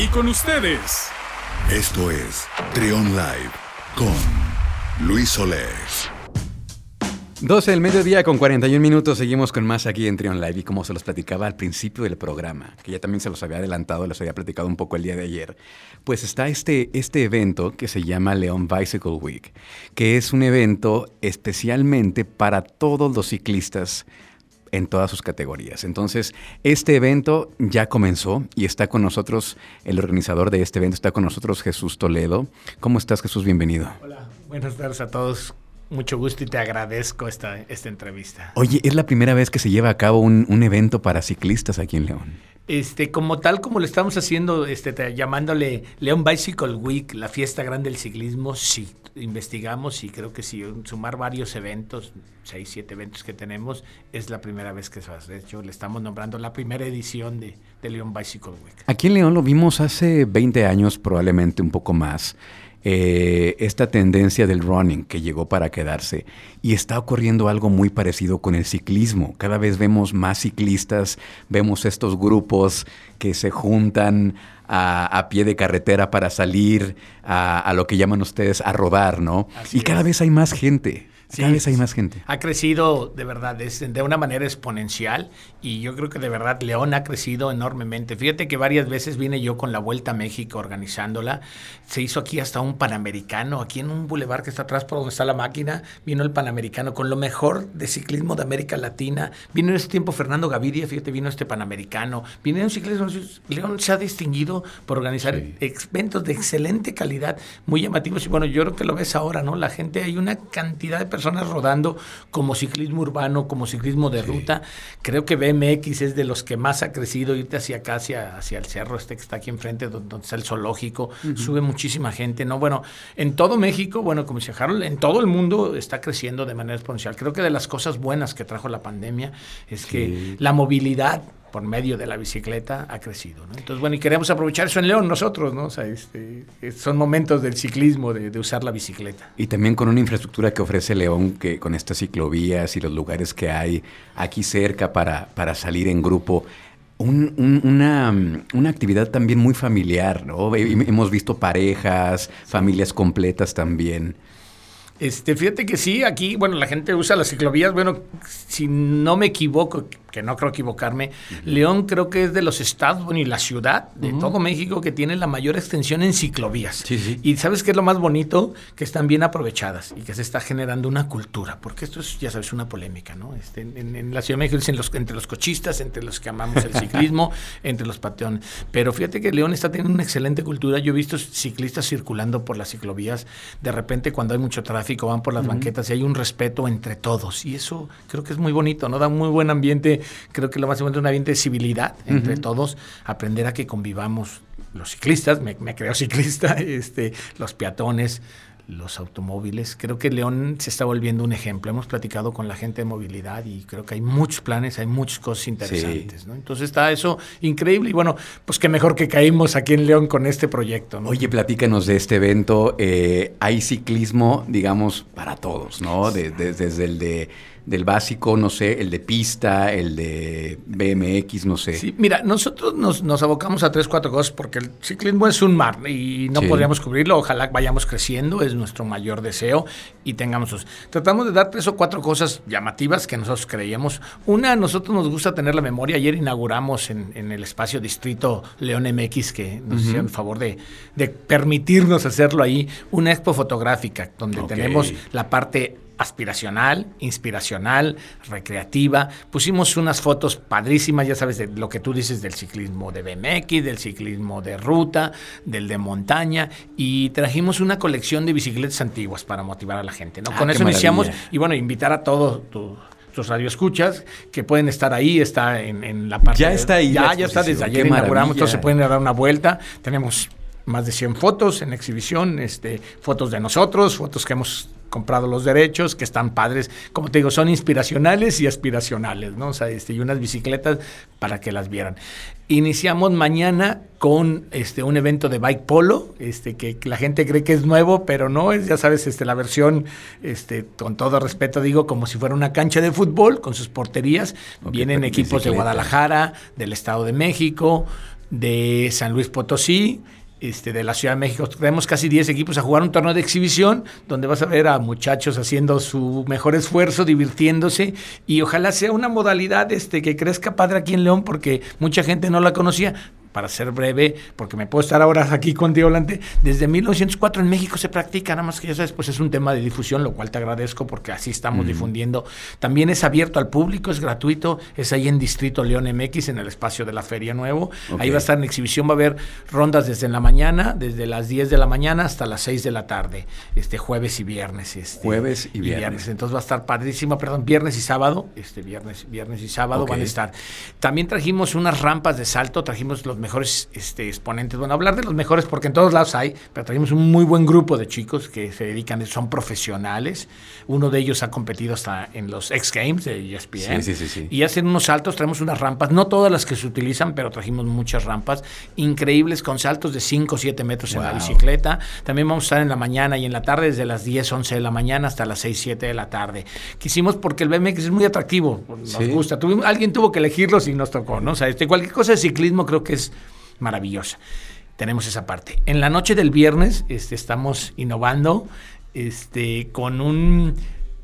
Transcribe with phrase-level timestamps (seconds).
[0.00, 1.08] Y con ustedes.
[1.72, 3.50] Esto es Trion Live
[3.96, 4.14] con
[5.04, 6.08] Luis Solés.
[7.40, 10.84] 12 del mediodía con 41 minutos, seguimos con más aquí en Trion Live y como
[10.84, 14.20] se los platicaba al principio del programa, que ya también se los había adelantado, les
[14.20, 15.56] había platicado un poco el día de ayer,
[16.04, 19.52] pues está este, este evento que se llama León Bicycle Week,
[19.96, 24.06] que es un evento especialmente para todos los ciclistas
[24.72, 25.84] en todas sus categorías.
[25.84, 31.10] Entonces, este evento ya comenzó y está con nosotros, el organizador de este evento está
[31.10, 32.46] con nosotros, Jesús Toledo.
[32.80, 33.44] ¿Cómo estás, Jesús?
[33.44, 33.90] Bienvenido.
[34.02, 35.54] Hola, buenas tardes a todos.
[35.90, 38.52] Mucho gusto y te agradezco esta, esta entrevista.
[38.56, 41.78] Oye, es la primera vez que se lleva a cabo un, un evento para ciclistas
[41.78, 42.34] aquí en León.
[42.68, 47.88] Este, como tal, como lo estamos haciendo, este, llamándole León Bicycle Week, la fiesta grande
[47.88, 48.86] del ciclismo, sí,
[49.16, 52.12] investigamos y creo que sí, sumar varios eventos,
[52.44, 55.32] seis, siete eventos que tenemos, es la primera vez que se hace.
[55.32, 58.76] De hecho, le estamos nombrando la primera edición de, de León Bicycle Week.
[58.86, 62.36] Aquí en León lo vimos hace 20 años, probablemente un poco más.
[62.84, 66.24] Eh, esta tendencia del running que llegó para quedarse
[66.62, 69.34] y está ocurriendo algo muy parecido con el ciclismo.
[69.36, 72.86] Cada vez vemos más ciclistas, vemos estos grupos
[73.18, 74.36] que se juntan
[74.68, 79.20] a, a pie de carretera para salir a, a, lo que llaman ustedes a rodar,
[79.20, 79.48] ¿no?
[79.56, 80.04] Así y cada es.
[80.04, 81.08] vez hay más gente.
[81.28, 82.22] Sí, cada vez hay más gente.
[82.26, 86.60] Ha crecido de verdad, es de una manera exponencial y yo creo que de verdad
[86.62, 88.16] León ha crecido enormemente.
[88.16, 91.42] Fíjate que varias veces vine yo con la Vuelta a México organizándola.
[91.86, 95.10] Se hizo aquí hasta un Panamericano, aquí en un bulevar que está atrás por donde
[95.10, 99.30] está la máquina, vino el Panamericano con lo mejor de ciclismo de América Latina.
[99.52, 102.24] Vino en ese tiempo Fernando Gaviria, fíjate, vino este Panamericano.
[102.42, 103.06] Vino un ciclismo,
[103.48, 105.54] León se ha distinguido por organizar Sí.
[105.60, 108.24] eventos de excelente calidad, muy llamativos.
[108.24, 109.56] Y bueno, yo creo que lo ves ahora, ¿no?
[109.56, 111.96] La gente, hay una cantidad de personas rodando
[112.30, 114.62] como ciclismo urbano, como ciclismo de ruta.
[115.02, 118.58] Creo que BMX es de los que más ha crecido, irte hacia acá, hacia, hacia
[118.58, 121.10] el cerro este que está aquí enfrente, donde, donde está el zoológico.
[121.34, 122.58] Sube muchísima gente, ¿no?
[122.58, 122.82] Bueno,
[123.16, 126.76] en todo México, bueno, como dice Harold, en todo el mundo está creciendo de manera
[126.76, 127.16] exponencial.
[127.16, 129.32] Creo que de las cosas buenas que trajo la pandemia
[129.68, 133.46] es que la movilidad por medio de la bicicleta ha crecido.
[133.46, 133.52] ¿no?
[133.56, 135.66] Entonces, bueno, y queremos aprovechar eso en León nosotros, ¿no?
[135.66, 136.44] O sea, este,
[136.76, 139.30] son momentos del ciclismo, de, de, usar la bicicleta.
[139.36, 143.34] Y también con una infraestructura que ofrece León, que con estas ciclovías y los lugares
[143.34, 143.82] que hay
[144.16, 146.44] aquí cerca para, para salir en grupo.
[146.98, 150.54] Un, un, una, una, actividad también muy familiar, ¿no?
[150.56, 154.16] Hemos visto parejas, familias completas también.
[155.00, 159.26] Este, fíjate que sí, aquí, bueno, la gente usa las ciclovías, bueno, si no me
[159.26, 161.44] equivoco, que no creo equivocarme, uh -huh.
[161.44, 164.20] León creo que es de los estados, bueno, y la ciudad de uh -huh.
[164.20, 166.82] todo México que tiene la mayor extensión en ciclovías.
[166.84, 167.20] Sí, sí.
[167.22, 170.40] Y sabes qué es lo más bonito, que están bien aprovechadas y que se está
[170.40, 173.34] generando una cultura, porque esto es, ya sabes, una polémica, ¿no?
[173.36, 176.28] Este, en, en, la Ciudad de México dicen los, entre los cochistas, entre los que
[176.30, 177.30] amamos el ciclismo,
[177.62, 178.44] entre los pateones.
[178.72, 180.78] Pero fíjate que León está teniendo una excelente cultura.
[180.80, 183.26] Yo he visto ciclistas circulando por las ciclovías,
[183.62, 185.50] de repente cuando hay mucho tráfico, van por las uh -huh.
[185.50, 187.44] banquetas y hay un respeto entre todos.
[187.44, 188.98] Y eso creo que es muy bonito, ¿no?
[188.98, 190.00] Da un muy buen ambiente.
[190.32, 192.40] Creo que lo más importante es un ambiente de civilidad entre uh -huh.
[192.40, 194.42] todos, aprender a que convivamos
[194.74, 198.22] los ciclistas, me, me creo ciclista, este, los peatones,
[198.68, 199.76] los automóviles.
[199.80, 201.70] Creo que León se está volviendo un ejemplo.
[201.70, 205.18] Hemos platicado con la gente de movilidad y creo que hay muchos planes, hay muchas
[205.18, 206.22] cosas interesantes.
[206.22, 206.28] Sí.
[206.28, 206.34] ¿no?
[206.34, 208.14] Entonces está eso increíble y bueno,
[208.44, 211.00] pues qué mejor que caímos aquí en León con este proyecto.
[211.00, 211.08] ¿no?
[211.08, 212.76] Oye, platícanos de este evento.
[212.78, 216.10] Eh, hay ciclismo, digamos, para todos, ¿no?
[216.10, 217.30] De, de, desde el de
[217.68, 221.74] del básico, no sé, el de pista, el de BMX, no sé.
[221.74, 225.54] Sí, mira, nosotros nos, nos abocamos a tres, cuatro cosas porque el ciclismo es un
[225.54, 226.46] mar y no sí.
[226.46, 227.18] podríamos cubrirlo.
[227.18, 229.66] Ojalá vayamos creciendo, es nuestro mayor deseo
[230.02, 230.66] y tengamos.
[230.88, 234.00] Tratamos de dar tres o cuatro cosas llamativas que nosotros creíamos.
[234.24, 235.96] Una, a nosotros nos gusta tener la memoria.
[235.96, 239.80] Ayer inauguramos en, en el espacio distrito León MX, que nos uh -huh.
[239.80, 240.56] hicieron el favor de,
[240.96, 244.56] de, permitirnos hacerlo ahí, una expo fotográfica donde okay.
[244.56, 247.96] tenemos la parte aspiracional, inspiracional,
[248.28, 249.08] recreativa.
[249.30, 253.64] Pusimos unas fotos padrísimas, ya sabes, de lo que tú dices del ciclismo de BMX,
[253.64, 255.12] del ciclismo de ruta,
[255.44, 260.22] del de montaña, y trajimos una colección de bicicletas antiguas para motivar a la gente.
[260.22, 260.30] ¿no?
[260.32, 262.76] Ah, Con eso iniciamos, y bueno, invitar a todos tu,
[263.12, 266.40] tus radioescuchas que pueden estar ahí, está en, en la parte.
[266.40, 266.92] Ya está ahí.
[266.92, 269.58] Ya, ya está, desde ayer inauguramos, entonces se pueden dar una vuelta.
[269.82, 270.30] Tenemos
[270.66, 275.44] más de 100 fotos en exhibición, este, fotos de nosotros, fotos que hemos comprado los
[275.44, 279.48] derechos, que están padres, como te digo, son inspiracionales y aspiracionales, ¿no?
[279.48, 280.78] O sea, este, y unas bicicletas
[281.18, 281.96] para que las vieran.
[282.48, 287.52] Iniciamos mañana con este un evento de bike polo, este que la gente cree que
[287.52, 289.84] es nuevo, pero no es, ya sabes, este la versión
[290.22, 294.34] este con todo respeto digo como si fuera una cancha de fútbol con sus porterías.
[294.62, 297.84] Okay, Vienen equipos de Guadalajara, del Estado de México,
[298.30, 300.00] de San Luis Potosí,
[300.40, 301.48] este, de la Ciudad de México.
[301.48, 304.78] Tenemos casi 10 equipos a jugar un torneo de exhibición donde vas a ver a
[304.78, 307.94] muchachos haciendo su mejor esfuerzo, divirtiéndose
[308.26, 312.30] y ojalá sea una modalidad este, que crezca padre aquí en León porque mucha gente
[312.30, 312.94] no la conocía
[313.32, 317.76] para ser breve, porque me puedo estar ahora aquí contigo delante, desde 1904 en México
[317.76, 320.30] se practica, nada más que ya sabes, pues es un tema de difusión, lo cual
[320.30, 322.24] te agradezco porque así estamos difundiendo.
[322.58, 326.46] También es abierto al público, es gratuito, es ahí en Distrito León MX, en el
[326.46, 327.70] espacio de la Feria Nuevo.
[327.98, 329.16] Ahí va a estar en exhibición, va a haber
[329.50, 332.86] rondas desde la mañana, desde las 10 de la mañana hasta las 6 de la
[332.86, 333.26] tarde,
[333.56, 334.76] este jueves y viernes.
[334.76, 336.08] Este, jueves y viernes.
[336.08, 340.00] Entonces va a estar padrísimo, perdón, viernes y sábado, este viernes, viernes y sábado van
[340.00, 340.32] a estar.
[340.80, 344.58] También trajimos unas rampas de salto, trajimos los mejores este, exponentes.
[344.58, 347.46] Bueno, hablar de los mejores porque en todos lados hay, pero tenemos un muy buen
[347.46, 350.28] grupo de chicos que se dedican, son profesionales.
[350.66, 353.82] Uno de ellos ha competido hasta en los X Games de ESPN.
[353.82, 356.66] Sí, sí, sí, y hacen unos saltos, traemos unas rampas, no todas las que se
[356.66, 358.42] utilizan, pero trajimos muchas rampas
[358.76, 361.78] increíbles con saltos de 5 o 7 metros en la bicicleta.
[362.04, 364.54] También vamos a estar en la mañana y en la tarde, desde las 10, 11
[364.56, 366.44] de la mañana hasta las 6, 7 de la tarde.
[366.78, 369.38] Quisimos porque el BMX es muy atractivo, nos gusta.
[369.38, 371.32] Tuvimos, alguien tuvo que elegirlos y nos tocó, ¿no?
[371.32, 373.07] O sea, este, cualquier cosa de ciclismo creo que es
[373.58, 374.18] maravillosa.
[374.76, 375.60] Tenemos esa parte.
[375.66, 378.46] En la noche del viernes este, estamos innovando
[378.94, 380.54] este, con un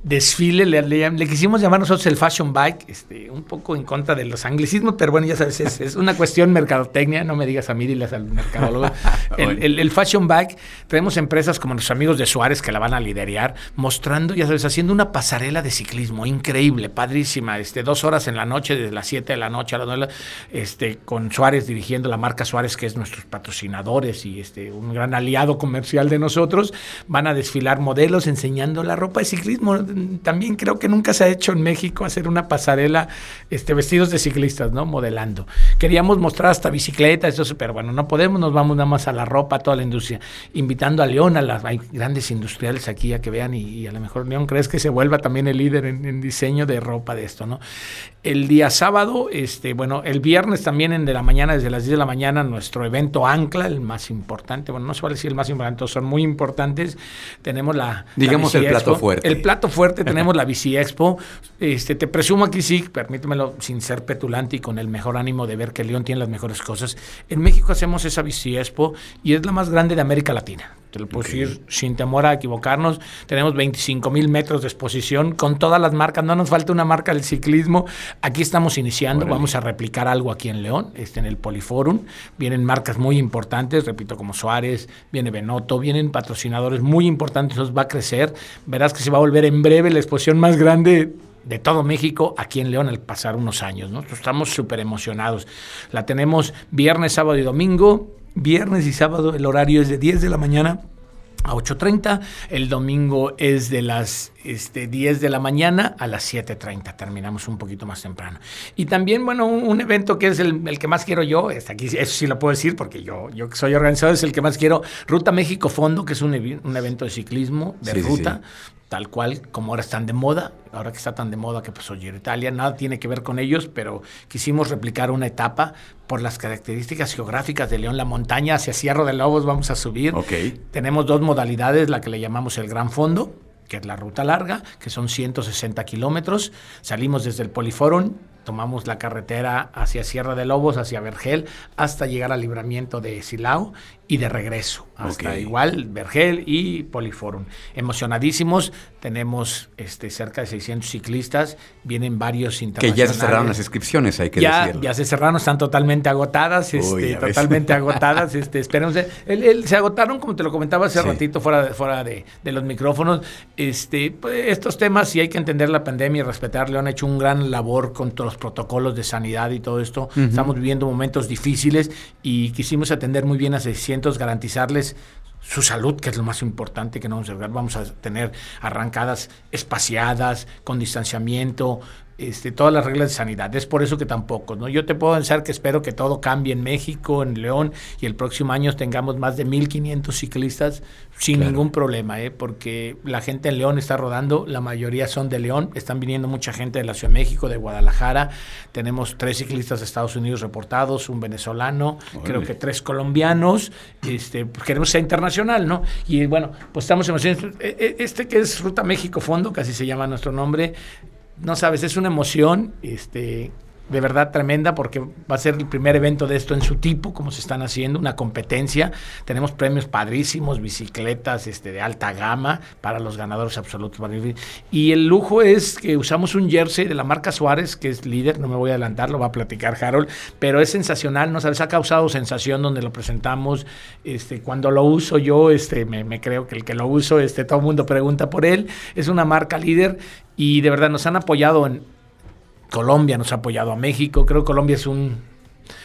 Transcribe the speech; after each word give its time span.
desfile, 0.05 0.67
le, 0.67 1.27
quisimos 1.27 1.63
llamar 1.63 1.81
nosotros 1.81 2.07
el 2.07 2.19
Fashion 2.19 2.53
Bike, 2.53 2.85
este, 2.89 3.31
un 3.31 3.43
poco 3.43 3.75
en 3.75 3.85
contra 3.85 4.15
de 4.15 4.27
los 4.27 4.45
anglicismos, 4.45 4.97
pero 4.99 5.11
bueno, 5.11 5.27
ya 5.27 5.35
sabes, 5.35 5.81
es, 5.81 5.97
una 5.97 6.15
cuestión 6.15 6.53
mercadotecnia, 6.53 7.25
no 7.25 7.35
me 7.35 7.47
digas 7.47 7.71
a 7.71 7.75
mí, 7.75 7.87
diles 7.87 8.13
al 8.13 8.25
mercadólogo. 8.25 8.91
el, 9.39 9.81
el, 9.81 9.91
Fashion 9.91 10.29
Bike, 10.29 10.59
tenemos 10.89 11.17
empresas 11.17 11.59
como 11.59 11.73
nuestros 11.73 11.97
amigos 11.97 12.19
de 12.19 12.27
Suárez 12.27 12.61
que 12.61 12.71
la 12.71 12.79
van 12.79 12.93
a 12.93 13.01
liderar, 13.01 13.55
mostrando, 13.77 14.35
ya 14.35 14.45
sabes, 14.45 14.67
haciendo 14.67 14.93
una 14.93 15.11
pasarela 15.11 15.63
de 15.63 15.71
ciclismo 15.71 16.27
increíble, 16.27 16.91
padrísima, 16.91 17.59
este, 17.59 17.83
dos 17.83 18.05
horas 18.05 18.29
en 18.29 18.37
la 18.37 18.45
noche, 18.45 18.77
desde 18.77 18.93
las 18.93 19.07
7 19.07 19.33
de 19.33 19.39
la 19.39 19.49
noche 19.49 19.77
a 19.77 19.79
las 19.79 19.87
9, 19.87 20.09
este, 20.53 20.99
con 21.03 21.33
Suárez 21.33 21.67
dirigiendo 21.67 22.11
la 22.11 22.19
marca 22.19 22.45
Suárez, 22.45 22.77
que 22.77 22.85
es 22.85 22.95
nuestros 22.95 23.25
patrocinadores 23.25 24.27
y 24.27 24.39
este, 24.39 24.71
un 24.71 24.93
gran 24.93 25.15
aliado 25.15 25.57
comercial 25.57 26.11
de 26.11 26.19
nosotros, 26.19 26.75
van 27.09 27.27
a 27.27 27.33
desfilar 27.33 27.81
modelos 27.81 28.27
enseñando 28.27 28.83
la 28.83 28.97
ropa 28.97 29.21
de 29.21 29.27
ciclismo 29.27 29.79
también 30.23 30.57
creo 30.57 30.79
que 30.79 30.89
nunca 30.89 31.13
se 31.13 31.25
ha 31.25 31.29
hecho 31.29 31.53
en 31.53 31.63
México 31.63 32.05
hacer 32.05 32.29
una 32.29 32.49
pasarela 32.49 33.09
este, 33.51 33.75
vestidos 33.75 34.11
de 34.11 34.19
ciclistas, 34.19 34.73
¿no? 34.73 34.87
Modelando. 34.87 35.47
Queríamos 35.79 36.19
mostrar 36.19 36.51
hasta 36.51 36.71
bicicletas, 36.71 37.39
eso, 37.39 37.57
pero 37.57 37.73
bueno, 37.73 37.93
no 37.93 38.09
podemos, 38.09 38.41
nos 38.41 38.53
vamos 38.53 38.77
nada 38.77 38.87
más 38.87 39.09
a 39.09 39.13
la 39.13 39.25
ropa, 39.25 39.57
a 39.57 39.59
toda 39.59 39.77
la 39.77 39.83
industria, 39.83 40.21
invitando 40.55 41.03
a 41.03 41.07
León, 41.07 41.37
a 41.37 41.43
las 41.43 41.65
hay 41.65 41.81
grandes 41.93 42.31
industriales 42.31 42.89
aquí 42.89 43.13
a 43.13 43.21
que 43.21 43.31
vean 43.31 43.55
y, 43.55 43.87
a 43.87 43.93
lo 43.93 44.01
mejor 44.01 44.27
León 44.27 44.47
crees 44.47 44.69
que 44.69 44.79
se 44.79 44.89
vuelva 44.89 45.19
también 45.19 45.49
el 45.49 45.59
líder 45.59 45.87
en, 45.87 46.21
diseño 46.21 46.67
de 46.67 46.81
ropa 46.81 47.15
de 47.15 47.25
esto, 47.25 47.47
¿no? 47.47 47.61
El 48.23 48.49
día 48.49 48.71
sábado, 48.71 49.29
este, 49.31 49.75
bueno, 49.75 50.03
el 50.05 50.21
viernes 50.21 50.63
también 50.63 50.93
en 50.93 51.05
de 51.05 51.13
la 51.13 51.23
mañana, 51.23 51.55
desde 51.55 51.69
las 51.71 51.85
10 51.85 51.93
de 51.93 51.97
la 51.99 52.07
mañana, 52.07 52.43
nuestro 52.43 52.87
evento 52.87 53.27
Ancla, 53.27 53.67
el 53.67 53.81
más 53.81 54.09
importante, 54.11 54.73
bueno, 54.73 54.87
no 54.87 54.95
se 54.95 55.03
vale 55.03 55.15
decir 55.15 55.31
el 55.31 55.35
más 55.35 55.51
importante, 55.51 55.87
son 55.87 56.05
muy 56.05 56.23
importantes. 56.23 56.97
Tenemos 57.43 57.77
la... 57.77 58.07
Digamos 58.17 58.55
el 58.55 58.67
plato 58.67 58.97
fuerte. 58.97 59.29
El 59.29 59.43
plato 59.43 59.69
fuerte 59.69 59.84
tenemos 59.93 60.35
la 60.35 60.45
Bici 60.45 60.77
Expo. 60.77 61.19
Este, 61.61 61.95
te 61.95 62.07
presumo 62.07 62.45
aquí 62.45 62.63
sí, 62.63 62.85
permítemelo 62.91 63.55
sin 63.59 63.81
ser 63.81 64.05
petulante 64.05 64.57
y 64.57 64.61
con 64.61 64.79
el 64.79 64.89
mejor 64.89 65.17
ánimo 65.17 65.47
de 65.47 65.57
ver 65.57 65.73
que 65.73 65.85
León 65.85 66.05
tiene 66.05 66.21
las 66.21 66.29
mejores 66.29 66.63
cosas. 66.63 66.97
En 67.29 67.41
México 67.41 67.73
hacemos 67.73 68.05
esa 68.05 68.23
Bici 68.23 68.57
Expo 68.57 68.95
y 69.23 69.35
es 69.35 69.45
la 69.45 69.53
más 69.53 69.69
grande 69.69 69.95
de 69.95 70.01
América 70.01 70.33
Latina 70.33 70.75
te 70.95 71.01
lo 71.01 71.09
puedo 71.09 71.25
decir 71.25 71.61
sin 71.67 71.97
temor 71.97 72.25
a 72.25 72.35
equivocarnos. 72.35 73.01
Tenemos 73.27 73.53
25 73.55 74.13
mil 74.13 74.29
metros 74.29 74.61
de 74.61 74.69
exposición 74.69 75.35
con 75.35 75.59
todas 75.59 75.81
las 75.81 75.93
marcas. 75.93 76.23
No 76.23 76.37
nos 76.37 76.51
falta 76.51 76.71
una 76.71 76.85
marca 76.85 77.13
del 77.13 77.25
ciclismo. 77.25 77.85
Aquí 78.23 78.43
estamos 78.43 78.79
iniciando. 78.79 79.27
Vamos 79.27 79.57
a 79.57 79.61
replicar 79.61 80.07
algo 80.07 80.31
aquí 80.31 80.51
en 80.51 80.63
León, 80.63 80.93
este, 80.95 81.19
en 81.19 81.27
el 81.27 81.37
Poliforum. 81.37 82.03
Vienen 82.39 82.65
marcas 82.65 82.97
muy 82.97 83.19
importantes, 83.19 83.87
repito, 83.87 84.17
como 84.17 84.35
Suárez, 84.35 84.89
viene 85.11 85.33
Benotto, 85.33 85.81
vienen 85.81 86.13
patrocinadores 86.13 86.81
muy 86.81 87.09
importantes. 87.09 87.59
Nos 87.59 87.77
va 87.77 87.83
a 87.83 87.89
crecer. 87.89 88.33
Verás 88.65 88.93
que 88.93 89.01
se 89.01 89.11
va 89.11 89.17
a 89.17 89.21
volver 89.21 89.47
en 89.47 89.63
breve 89.63 89.91
la 89.91 89.99
exposición 89.99 90.39
más 90.39 90.57
grande 90.57 91.13
de 91.43 91.59
todo 91.59 91.83
México 91.83 92.37
aquí 92.39 92.61
en 92.61 92.71
León 92.71 92.89
al 92.89 93.01
pasar 93.01 93.35
unos 93.35 93.65
años. 93.65 93.91
¿no? 93.91 94.05
Estamos 94.13 94.55
súper 94.55 94.79
emocionados. 94.79 95.49
La 95.91 96.07
tenemos 96.07 96.55
viernes, 96.71 97.15
sábado 97.15 97.37
y 97.37 97.43
domingo 97.43 98.15
Viernes 98.35 98.87
y 98.87 98.93
sábado 98.93 99.35
el 99.35 99.47
horario 99.47 99.81
es 99.81 99.89
de 99.89 99.99
10 99.99 100.21
de 100.21 100.29
la 100.29 100.39
mañana 100.39 100.81
a 101.45 101.53
8.30. 101.53 102.21
El 102.51 102.69
domingo 102.69 103.35
es 103.39 103.71
de 103.71 103.83
las 103.83 104.33
este, 104.45 104.89
10 104.89 105.21
de 105.21 105.29
la 105.29 105.39
mañana 105.39 105.95
a 105.99 106.07
las 106.07 106.33
7.30. 106.33 106.97
Terminamos 106.97 107.47
un 107.47 107.59
poquito 107.59 107.87
más 107.87 108.03
temprano. 108.03 108.41
Y 108.75 108.87
también, 108.87 109.25
bueno, 109.25 109.47
un, 109.47 109.81
evento 109.81 110.19
que 110.19 110.29
es 110.29 110.41
el, 110.41 110.79
que 110.79 110.89
más 110.89 111.05
quiero 111.05 111.23
yo, 111.23 111.51
es 111.51 111.71
aquí, 111.71 111.87
eso 111.87 112.13
sí 112.13 112.27
lo 112.27 112.39
puedo 112.39 112.51
decir 112.51 112.75
porque 112.75 113.03
yo, 113.03 113.31
yo 113.31 113.49
que 113.49 113.57
soy 113.57 113.75
organizador, 113.75 114.15
es 114.15 114.23
el 114.23 114.33
que 114.33 114.41
más 114.41 114.59
quiero. 114.59 114.83
Ruta 115.07 115.31
México 115.31 115.69
Fondo, 115.69 116.05
que 116.05 116.15
es 116.15 116.23
un, 116.23 116.35
evento 116.35 117.05
de 117.05 117.11
ciclismo, 117.11 117.77
de 117.83 117.95
ruta. 117.95 118.41
Tal 118.95 119.09
cual 119.09 119.43
como 119.51 119.73
ahora 119.73 119.81
están 119.81 120.07
de 120.07 120.13
moda, 120.13 120.53
ahora 120.71 120.93
que 120.93 120.99
está 120.99 121.17
tan 121.17 121.29
de 121.29 121.37
moda 121.37 121.65
que 121.65 121.73
pues 121.73 121.91
oye 121.91 122.15
Italia, 122.17 122.53
nada 122.53 122.77
tiene 122.77 123.01
que 123.01 123.09
ver 123.09 123.25
con 123.25 123.41
ellos, 123.41 123.67
pero 123.67 124.03
quisimos 124.29 124.71
replicar 124.71 125.11
una 125.11 125.27
etapa 125.27 125.75
por 126.07 126.23
las 126.23 126.39
características 126.39 127.13
geográficas 127.13 127.69
de 127.71 127.79
León, 127.79 127.97
la 127.97 128.05
montaña 128.05 128.55
hacia 128.55 128.73
Cierro 128.73 129.05
de 129.05 129.13
Lobos 129.13 129.45
vamos 129.45 129.69
a 129.73 129.75
subir. 129.75 130.15
Okay. 130.15 130.63
Tenemos 130.71 131.07
dos 131.07 131.21
modalidades, 131.21 131.91
la 131.91 132.01
que 132.01 132.09
le 132.09 132.21
llamamos 132.21 132.57
el 132.57 132.69
Gran 132.69 132.89
Fondo, 132.89 133.35
que 133.69 133.79
es 133.79 133.85
la 133.85 133.97
ruta 133.97 134.23
larga, 134.23 134.63
que 134.79 134.91
son 134.91 135.09
160 135.09 135.83
kilómetros. 135.83 136.53
Salimos 136.81 137.25
desde 137.25 137.43
el 137.43 137.51
Poliforum, 137.51 138.13
tomamos 138.45 138.87
la 138.87 138.99
carretera 138.99 139.71
hacia 139.75 140.05
Sierra 140.05 140.37
de 140.37 140.45
Lobos, 140.45 140.77
hacia 140.77 141.01
Vergel, 141.01 141.47
hasta 141.77 142.07
llegar 142.07 142.31
al 142.31 142.43
libramiento 142.43 143.01
de 143.01 143.23
Silao 143.23 143.73
y 144.07 144.19
de 144.19 144.29
regreso. 144.29 144.87
Hasta 144.97 145.39
igual 145.39 145.87
Vergel 145.89 146.45
y 146.47 146.85
Poliforum. 146.85 147.47
Emocionadísimos, 147.75 148.73
tenemos 149.01 149.71
este, 149.77 150.09
cerca 150.09 150.43
de 150.43 150.47
600 150.47 150.89
ciclistas, 150.89 151.57
vienen 151.83 152.19
varios 152.19 152.63
internacionales. 152.63 152.95
Que 152.95 153.07
ya 153.07 153.13
se 153.13 153.19
cerraron 153.19 153.49
las 153.49 153.59
inscripciones, 153.59 154.21
hay 154.21 154.31
que 154.31 154.41
ya, 154.41 154.61
decirlo. 154.61 154.83
Ya 154.83 154.95
se 154.95 155.05
cerraron, 155.05 155.37
están 155.37 155.59
totalmente 155.59 156.09
agotadas, 156.09 156.73
este, 156.75 157.17
totalmente 157.17 157.73
agotadas. 157.75 158.35
Este, 158.35 158.61
esperemos, 158.61 158.95
se 158.95 159.77
agotaron, 159.77 160.21
como 160.21 160.37
te 160.37 160.43
lo 160.43 160.53
comentaba 160.53 160.87
hace 160.87 161.03
ratito, 161.03 161.41
fuera, 161.41 161.65
de, 161.65 161.75
fuera 161.75 162.05
de, 162.05 162.25
los 162.45 162.63
micrófonos. 162.63 163.21
Este, 163.57 164.13
pues, 164.13 164.47
estos 164.49 164.79
temas, 164.79 165.09
sí 165.09 165.21
hay 165.21 165.29
que 165.29 165.39
entender 165.39 165.71
la 165.71 165.83
pandemia 165.83 166.21
y 166.21 166.23
respetarle, 166.23 166.79
han 166.79 166.87
hecho 166.87 167.07
un 167.07 167.19
gran 167.19 167.51
labor 167.51 167.93
con 167.93 168.13
todos 168.13 168.33
los 168.33 168.39
protocolos 168.39 168.95
de 168.95 169.03
sanidad 169.03 169.51
y 169.51 169.61
todo 169.61 169.81
esto. 169.81 170.09
Estamos 170.17 170.55
viviendo 170.55 170.87
momentos 170.87 171.27
difíciles 171.27 171.91
y 172.23 172.53
quisimos 172.53 172.91
atender 172.91 173.25
muy 173.25 173.39
bien 173.39 173.55
a 173.55 173.61
600, 173.61 173.94
garantizarles 174.19 174.97
su 175.41 175.63
salud, 175.63 176.01
que 176.01 176.09
es 176.09 176.17
lo 176.17 176.23
más 176.23 176.43
importante 176.43 177.01
que 177.01 177.09
no 177.09 177.17
vamos 177.17 177.29
a 177.29 177.35
Vamos 177.35 177.77
a 177.77 177.85
tener 177.85 178.33
arrancadas 178.61 179.29
espaciadas, 179.53 180.47
con 180.65 180.79
distanciamiento, 180.79 181.81
este, 182.19 182.53
todas 182.53 182.73
las 182.73 182.85
reglas 182.85 183.09
de 183.11 183.15
sanidad. 183.15 183.55
Es 183.57 183.67
por 183.67 183.83
eso 183.83 183.99
que 183.99 184.07
tampoco, 184.07 184.57
¿no? 184.57 184.69
Yo 184.69 184.87
te 184.87 184.95
puedo 184.95 185.15
pensar 185.15 185.43
que 185.43 185.53
espero 185.53 185.83
que 185.83 185.93
todo 185.93 186.21
cambie 186.21 186.53
en 186.53 186.63
México, 186.63 187.23
en 187.23 187.41
León, 187.41 187.73
y 188.01 188.07
el 188.07 188.15
próximo 188.15 188.53
año 188.53 188.75
tengamos 188.77 189.19
más 189.19 189.37
de 189.37 189.47
1.500 189.47 190.13
ciclistas 190.13 190.83
sin 191.19 191.41
ningún 191.41 191.71
problema, 191.71 192.21
¿eh? 192.21 192.31
porque 192.31 192.97
la 193.05 193.21
gente 193.21 193.49
en 193.49 193.59
León 193.59 193.79
está 193.79 193.97
rodando, 193.97 194.45
la 194.47 194.61
mayoría 194.61 195.07
son 195.07 195.29
de 195.29 195.39
León, 195.39 195.71
están 195.75 196.01
viniendo 196.01 196.27
mucha 196.29 196.53
gente 196.53 196.81
de 196.81 196.85
la 196.85 196.95
Ciudad 196.95 197.13
de 197.13 197.21
México, 197.21 197.49
de 197.49 197.57
Guadalajara, 197.57 198.31
tenemos 198.73 199.17
tres 199.17 199.39
ciclistas 199.39 199.81
de 199.81 199.87
Estados 199.87 200.17
Unidos 200.17 200.41
reportados, 200.41 201.09
un 201.09 201.21
venezolano, 201.21 201.99
creo 202.25 202.43
que 202.43 202.55
tres 202.55 202.83
colombianos, 202.83 203.71
este, 204.07 204.47
queremos 204.67 204.91
ser 204.91 205.03
internacional, 205.03 205.67
¿no? 205.67 205.83
Y 206.09 206.27
bueno, 206.27 206.51
pues 206.73 206.85
estamos 206.85 207.09
emocionados. 207.09 207.55
E, 207.61 207.77
e, 207.79 207.97
este 208.03 208.27
que 208.27 208.39
es 208.39 208.61
Ruta 208.61 208.83
México 208.83 209.21
Fondo, 209.21 209.53
casi 209.53 209.73
se 209.73 209.87
llama 209.87 210.07
nuestro 210.07 210.33
nombre, 210.33 210.75
no 211.43 211.57
sabes, 211.57 211.83
es 211.83 211.97
una 211.97 212.09
emoción, 212.09 212.75
este, 212.83 213.51
de 213.89 214.01
verdad 214.01 214.31
tremenda 214.31 214.75
porque 214.75 215.01
va 215.01 215.35
a 215.35 215.39
ser 215.39 215.55
el 215.55 215.67
primer 215.67 215.97
evento 215.97 216.27
de 216.27 216.37
esto 216.37 216.55
en 216.55 216.63
su 216.63 216.77
tipo, 216.77 217.13
como 217.13 217.31
se 217.31 217.41
están 217.41 217.63
haciendo, 217.63 217.99
una 217.99 218.17
competencia. 218.17 218.93
Tenemos 219.25 219.53
premios 219.53 219.87
padrísimos, 219.87 220.61
bicicletas 220.61 221.47
este, 221.47 221.73
de 221.73 221.81
alta 221.81 222.13
gama 222.13 222.61
para 222.81 222.99
los 222.99 223.17
ganadores 223.17 223.59
absolutos. 223.59 224.01
Y 224.71 224.93
el 224.93 225.07
lujo 225.07 225.43
es 225.43 225.79
que 225.79 225.97
usamos 225.97 226.35
un 226.35 226.51
jersey 226.51 226.87
de 226.87 226.95
la 226.95 227.05
marca 227.05 227.33
Suárez, 227.33 227.77
que 227.77 227.89
es 227.89 228.07
líder, 228.07 228.39
no 228.39 228.49
me 228.49 228.57
voy 228.57 228.71
a 228.71 228.75
adelantar, 228.75 229.11
lo 229.11 229.19
va 229.19 229.27
a 229.27 229.33
platicar 229.33 229.77
Harold, 229.83 230.09
pero 230.39 230.61
es 230.61 230.71
sensacional, 230.71 231.33
¿no 231.33 231.41
sabes? 231.41 231.61
Ha 231.61 231.69
causado 231.69 232.09
sensación 232.09 232.63
donde 232.63 232.83
lo 232.83 232.93
presentamos. 232.93 233.67
Este, 234.05 234.41
cuando 234.41 234.71
lo 234.71 234.85
uso 234.85 235.19
yo, 235.19 235.51
este, 235.51 235.85
me, 235.85 236.21
creo 236.21 236.47
que 236.47 236.57
el 236.57 236.65
que 236.65 236.75
lo 236.75 236.87
uso, 236.87 237.21
este, 237.21 237.45
todo 237.45 237.59
el 237.59 237.65
mundo 237.65 237.87
pregunta 237.87 238.31
por 238.31 238.45
él. 238.45 238.69
Es 238.95 239.09
una 239.09 239.25
marca 239.25 239.59
líder 239.59 239.99
y 240.37 240.61
de 240.61 240.71
verdad 240.71 240.91
nos 240.91 241.07
han 241.07 241.17
apoyado 241.17 241.67
en 241.67 241.94
Colombia, 242.71 243.19
nos 243.19 243.33
ha 243.33 243.37
apoyado 243.37 243.73
a 243.73 243.77
México. 243.77 244.27
Creo 244.27 244.43
que 244.43 244.47
Colombia 244.47 244.77
es 244.77 244.87
un, 244.87 245.23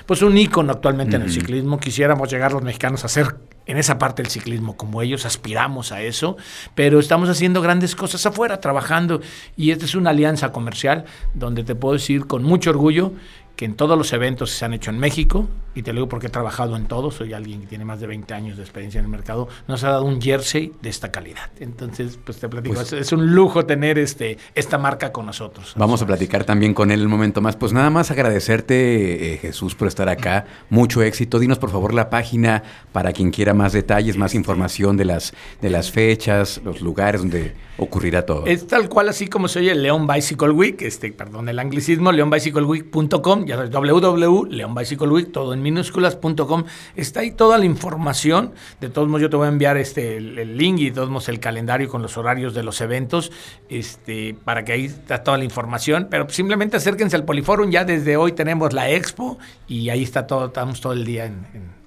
pues 0.06 0.22
un 0.22 0.38
ícono 0.38 0.72
actualmente 0.72 1.16
en 1.16 1.24
el 1.24 1.32
ciclismo. 1.32 1.80
Quisiéramos 1.80 2.30
llegar 2.30 2.52
los 2.52 2.64
mexicanos 2.64 3.06
a 3.06 3.08
ser 3.08 3.36
en 3.70 3.78
esa 3.78 4.00
parte 4.00 4.24
del 4.24 4.32
ciclismo 4.32 4.76
como 4.76 5.04
ellos, 5.04 5.28
aspiramos 5.28 5.92
a 5.92 6.02
eso, 6.02 6.38
pero 6.74 7.00
estamos 7.00 7.30
haciendo 7.30 7.62
grandes 7.62 7.96
cosas 7.96 8.26
afuera, 8.26 8.60
trabajando, 8.60 9.22
y 9.56 9.70
esta 9.70 9.86
es 9.86 9.94
una 9.94 10.10
alianza 10.10 10.52
comercial 10.52 11.06
donde 11.36 11.64
te 11.64 11.76
puedo 11.76 11.94
decir 11.94 12.26
con 12.26 12.44
mucho 12.44 12.72
orgullo 12.72 13.14
que 13.56 13.66
en 13.66 13.76
todos 13.76 13.96
los 13.96 14.12
eventos 14.12 14.50
que 14.50 14.58
se 14.58 14.66
han 14.66 14.74
hecho 14.74 14.90
en 14.90 14.98
México, 14.98 15.48
y 15.76 15.84
te 15.84 15.94
lo 15.94 15.98
digo 15.98 16.10
porque 16.10 16.28
he 16.28 16.30
trabajado 16.30 16.76
en 16.76 16.86
todos, 16.86 17.16
soy 17.16 17.34
alguien 17.34 17.62
que 17.62 17.68
tiene 17.68 17.86
más 17.86 18.00
de 18.00 18.08
20 18.08 18.34
años 18.34 18.58
de 18.58 18.64
experiencia 18.64 19.00
en 19.00 19.06
el 19.06 19.12
mercado, 19.12 19.48
nos 19.68 19.84
ha 19.84 19.90
dado 19.90 20.06
un 20.06 20.22
jersey 20.22 20.74
de 20.82 20.90
esta 20.90 21.12
calidad. 21.12 21.52
Entonces, 21.60 22.20
pues 22.24 22.40
te 22.40 22.50
platico, 22.50 22.76
pues 22.76 22.94
es, 22.94 23.12
un 23.12 23.34
lujo 23.34 23.66
tener 23.66 23.98
este, 23.98 24.38
esta 24.56 24.78
marca 24.78 25.12
con 25.12 25.26
nosotros. 25.26 25.74
Vamos 25.78 26.02
a 26.02 26.06
platicar 26.06 26.44
también 26.44 26.74
con 26.74 26.92
él 26.92 27.04
un 27.04 27.12
momento 27.12 27.42
más. 27.42 27.56
Pues 27.56 27.74
nada 27.74 27.90
más 27.90 28.12
agradecerte, 28.12 29.34
eh, 29.34 29.38
Jesús, 29.38 29.76
por 29.76 29.88
estar 29.88 30.10
acá. 30.10 30.46
Mucho 30.70 31.02
éxito. 31.02 31.40
Dinos, 31.40 31.60
por 31.60 31.70
favor, 31.70 31.94
la 31.94 32.10
página 32.10 32.64
para 32.92 33.14
quien 33.14 33.32
quiera 33.32 33.54
más 33.54 33.74
detalles, 33.74 34.18
más 34.18 34.36
información 34.36 34.98
de 34.98 35.06
las, 35.06 35.34
de 35.62 35.70
las 35.70 35.92
fechas, 35.92 36.62
los 36.64 36.82
lugares 36.82 37.22
donde 37.22 37.54
ocurrirá 37.80 38.26
todo. 38.26 38.46
Es 38.46 38.68
tal 38.68 38.90
cual 38.90 39.10
así 39.10 39.28
como 39.28 39.48
se 39.48 39.60
oye 39.60 39.74
León 39.74 40.06
Bicycle 40.08 40.52
Week, 40.52 40.82
este, 40.82 41.12
perdón 41.12 41.50
el 41.50 41.60
anglicismo, 41.60 42.12
leonbicycleweek.com, 42.12 43.46
ya 43.46 43.56
sabes, 43.56 43.72
www.leonbicycleweek, 43.72 45.32
todo 45.32 45.54
en 45.54 45.62
minúsculas.com, 45.72 46.64
está 46.96 47.22
ahí 47.22 47.32
toda 47.32 47.58
la 47.58 47.66
información, 47.66 48.54
de 48.82 48.90
todos 48.90 49.08
modos 49.08 49.22
yo 49.22 49.30
te 49.30 49.36
voy 49.36 49.46
a 49.46 49.50
enviar 49.50 49.78
este, 49.78 50.18
el, 50.18 50.58
link 50.58 50.80
y 50.80 50.90
de 50.90 50.96
todos 50.96 51.10
modos 51.10 51.30
el 51.30 51.40
calendario 51.40 51.90
con 51.90 52.02
los 52.02 52.18
horarios 52.18 52.54
de 52.54 52.64
los 52.64 52.82
eventos, 52.82 53.32
este, 53.70 54.36
para 54.44 54.66
que 54.66 54.74
ahí 54.74 54.86
está 54.86 55.24
toda 55.24 55.38
la 55.38 55.44
información, 55.44 56.08
pero 56.10 56.30
simplemente 56.30 56.78
acérquense 56.78 57.16
al 57.16 57.26
Poliforum, 57.26 57.70
ya 57.70 57.86
desde 57.86 58.18
hoy 58.18 58.32
tenemos 58.32 58.74
la 58.74 58.90
expo 58.90 59.38
y 59.68 59.90
ahí 59.90 60.04
está 60.04 60.28
todo, 60.28 60.48
estamos 60.48 60.82
todo 60.82 60.94
el 60.94 61.06
día 61.06 61.26
en 61.26 61.79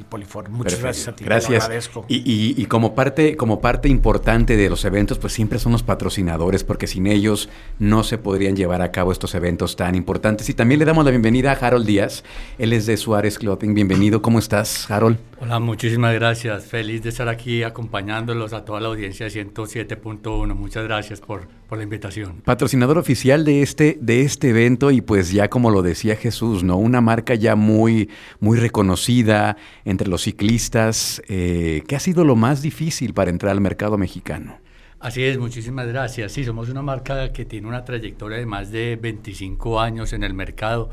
Poliforum. 0.00 0.52
Muchas 0.52 0.80
gracias 0.80 1.08
a 1.08 1.16
ti. 1.16 1.24
Gracias. 1.24 1.70
Y, 2.08 2.54
y, 2.60 2.66
como, 2.66 2.94
parte, 2.94 3.36
como 3.36 3.60
parte 3.60 3.88
importante 3.88 4.56
de 4.56 4.68
los 4.70 4.84
eventos, 4.84 5.18
pues 5.18 5.32
siempre 5.32 5.58
son 5.58 5.72
los 5.72 5.82
patrocinadores, 5.82 6.64
porque 6.64 6.86
sin 6.86 7.06
ellos 7.06 7.48
no 7.78 8.02
se 8.02 8.18
podrían 8.18 8.56
llevar 8.56 8.82
a 8.82 8.90
cabo 8.90 9.12
estos 9.12 9.34
eventos 9.34 9.76
tan 9.76 9.94
importantes. 9.94 10.48
Y 10.48 10.54
también 10.54 10.78
le 10.78 10.84
damos 10.84 11.04
la 11.04 11.10
bienvenida 11.10 11.52
a 11.52 11.54
Harold 11.54 11.86
Díaz. 11.86 12.24
Él 12.58 12.72
es 12.72 12.86
de 12.86 12.96
Suárez 12.96 13.38
Clothing. 13.38 13.74
Bienvenido. 13.74 14.22
¿Cómo 14.22 14.38
estás, 14.38 14.90
Harold? 14.90 15.18
Hola, 15.40 15.58
muchísimas 15.58 16.14
gracias. 16.14 16.66
Feliz 16.66 17.02
de 17.02 17.08
estar 17.08 17.28
aquí 17.28 17.62
acompañándolos 17.62 18.52
a 18.52 18.64
toda 18.64 18.80
la 18.80 18.88
audiencia 18.88 19.26
de 19.26 19.32
107.1. 19.32 20.54
Muchas 20.54 20.84
gracias 20.84 21.20
por, 21.20 21.48
por 21.72 21.78
la 21.78 21.84
invitación. 21.84 22.42
Patrocinador 22.42 22.98
oficial 22.98 23.46
de 23.46 23.62
este, 23.62 23.96
de 23.98 24.20
este 24.20 24.50
evento 24.50 24.90
y 24.90 25.00
pues 25.00 25.32
ya 25.32 25.48
como 25.48 25.70
lo 25.70 25.80
decía 25.80 26.16
Jesús, 26.16 26.62
¿no? 26.62 26.76
Una 26.76 27.00
marca 27.00 27.34
ya 27.34 27.56
muy, 27.56 28.10
muy 28.40 28.58
reconocida 28.58 29.56
entre 29.86 30.06
los 30.08 30.20
ciclistas. 30.20 31.22
Eh, 31.28 31.82
¿Qué 31.88 31.96
ha 31.96 31.98
sido 31.98 32.26
lo 32.26 32.36
más 32.36 32.60
difícil 32.60 33.14
para 33.14 33.30
entrar 33.30 33.52
al 33.52 33.62
mercado 33.62 33.96
mexicano? 33.96 34.58
Así 35.00 35.24
es, 35.24 35.38
muchísimas 35.38 35.86
gracias. 35.86 36.32
Sí, 36.32 36.44
somos 36.44 36.68
una 36.68 36.82
marca 36.82 37.32
que 37.32 37.46
tiene 37.46 37.68
una 37.68 37.86
trayectoria 37.86 38.36
de 38.36 38.44
más 38.44 38.70
de 38.70 38.98
25 39.00 39.80
años 39.80 40.12
en 40.12 40.24
el 40.24 40.34
mercado, 40.34 40.90